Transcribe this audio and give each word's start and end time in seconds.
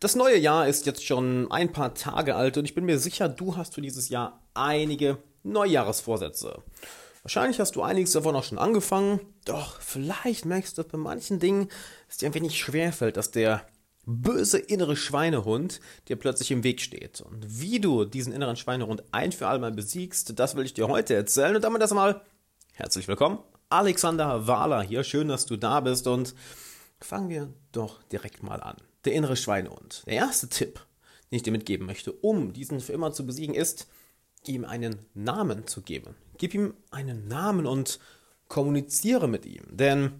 Das 0.00 0.14
neue 0.14 0.38
Jahr 0.38 0.68
ist 0.68 0.86
jetzt 0.86 1.04
schon 1.04 1.50
ein 1.50 1.72
paar 1.72 1.92
Tage 1.92 2.36
alt 2.36 2.56
und 2.56 2.64
ich 2.64 2.76
bin 2.76 2.84
mir 2.84 3.00
sicher, 3.00 3.28
du 3.28 3.56
hast 3.56 3.74
für 3.74 3.80
dieses 3.80 4.10
Jahr 4.10 4.40
einige 4.54 5.18
Neujahresvorsätze. 5.42 6.62
Wahrscheinlich 7.22 7.58
hast 7.58 7.74
du 7.74 7.82
einiges 7.82 8.12
davon 8.12 8.36
auch 8.36 8.44
schon 8.44 8.58
angefangen, 8.58 9.18
doch 9.44 9.80
vielleicht 9.80 10.44
merkst 10.44 10.78
du 10.78 10.84
bei 10.84 10.98
manchen 10.98 11.40
Dingen, 11.40 11.66
dass 12.06 12.14
es 12.14 12.16
dir 12.18 12.26
ein 12.26 12.34
wenig 12.34 12.56
schwerfällt, 12.56 13.16
dass 13.16 13.32
der 13.32 13.66
böse 14.06 14.58
innere 14.58 14.94
Schweinehund 14.94 15.80
dir 16.06 16.14
plötzlich 16.14 16.52
im 16.52 16.62
Weg 16.62 16.80
steht. 16.80 17.20
Und 17.20 17.60
wie 17.60 17.80
du 17.80 18.04
diesen 18.04 18.32
inneren 18.32 18.56
Schweinehund 18.56 19.02
ein 19.10 19.32
für 19.32 19.48
alle 19.48 19.58
Mal 19.58 19.72
besiegst, 19.72 20.38
das 20.38 20.54
will 20.54 20.64
ich 20.64 20.74
dir 20.74 20.86
heute 20.86 21.14
erzählen. 21.14 21.56
Und 21.56 21.64
damit 21.64 21.82
erstmal 21.82 22.22
herzlich 22.72 23.08
willkommen. 23.08 23.40
Alexander 23.68 24.46
Wahler 24.46 24.80
hier. 24.80 25.02
Schön, 25.02 25.26
dass 25.26 25.44
du 25.44 25.56
da 25.56 25.80
bist 25.80 26.06
und 26.06 26.36
fangen 27.00 27.28
wir 27.28 27.52
doch 27.72 28.00
direkt 28.04 28.44
mal 28.44 28.62
an 28.62 28.76
der 29.04 29.12
innere 29.12 29.36
Schweinehund. 29.36 30.02
Der 30.06 30.14
erste 30.14 30.48
Tipp, 30.48 30.84
den 31.30 31.36
ich 31.36 31.42
dir 31.42 31.52
mitgeben 31.52 31.86
möchte, 31.86 32.12
um 32.12 32.52
diesen 32.52 32.80
für 32.80 32.92
immer 32.92 33.12
zu 33.12 33.26
besiegen, 33.26 33.54
ist, 33.54 33.88
ihm 34.44 34.64
einen 34.64 35.06
Namen 35.14 35.66
zu 35.66 35.82
geben. 35.82 36.14
Gib 36.38 36.54
ihm 36.54 36.74
einen 36.90 37.28
Namen 37.28 37.66
und 37.66 37.98
kommuniziere 38.48 39.28
mit 39.28 39.46
ihm. 39.46 39.64
Denn 39.70 40.12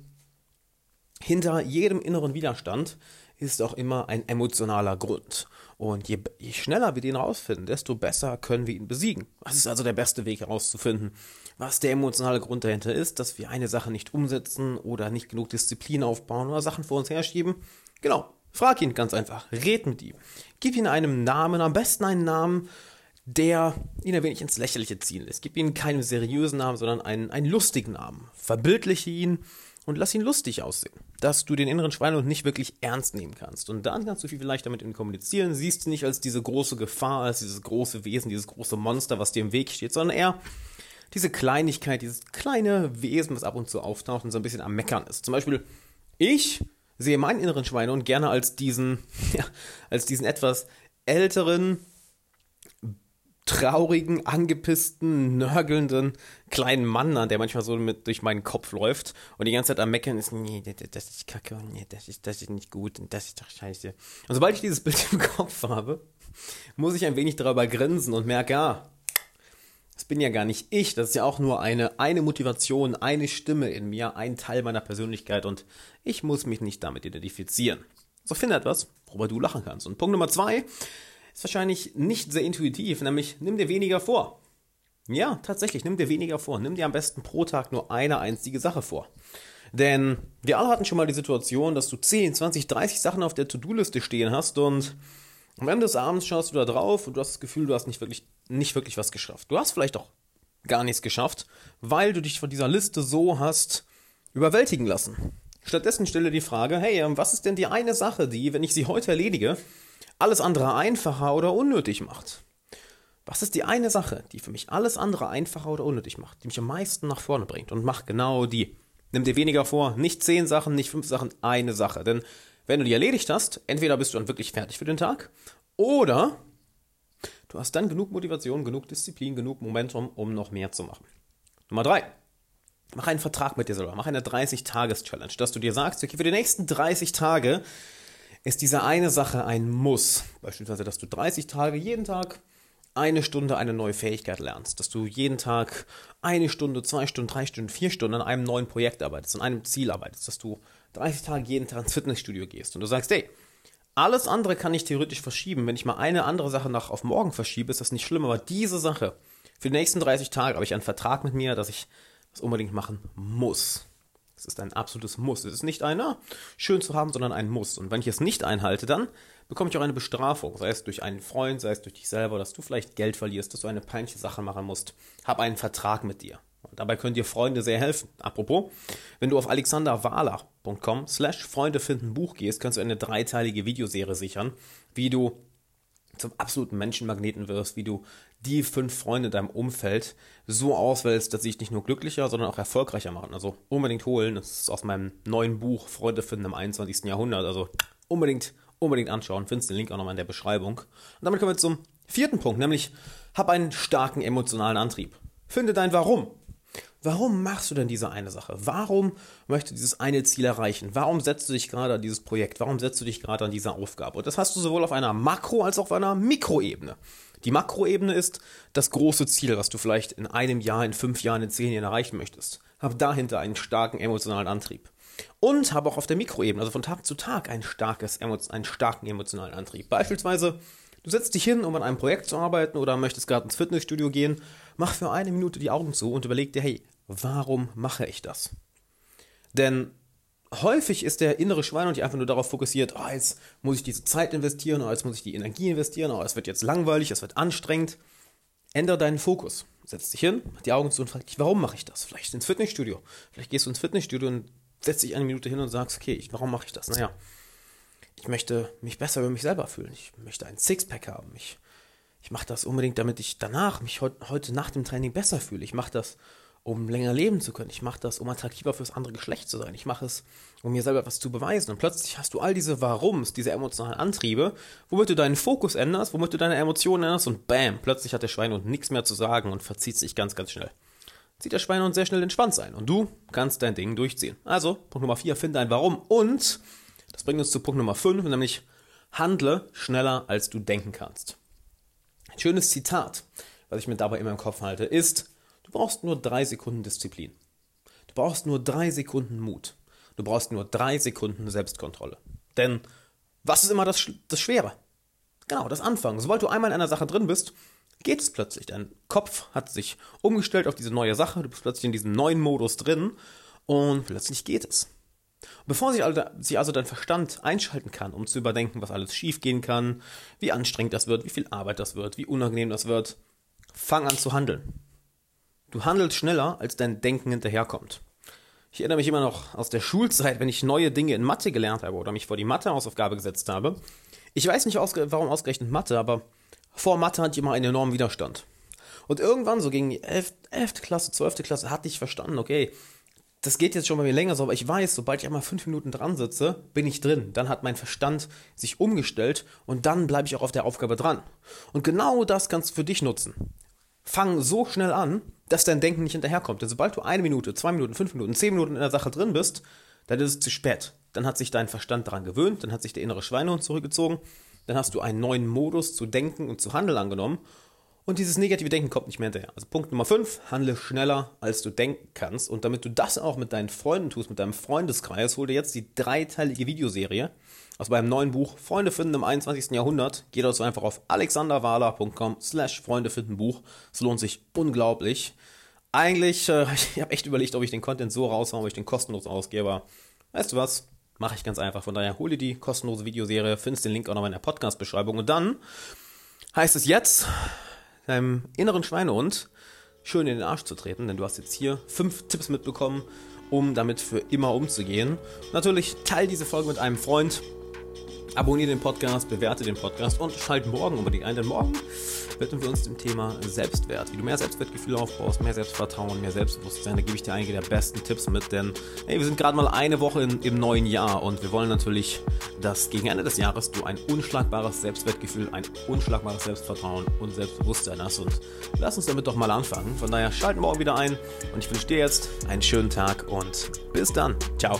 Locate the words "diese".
36.20-36.40, 41.14-41.30, 138.62-138.82, 158.38-158.78, 207.86-208.10, 213.52-213.72, 243.82-244.04, 272.52-272.82, 273.32-273.52, 310.74-310.90, 406.26-406.46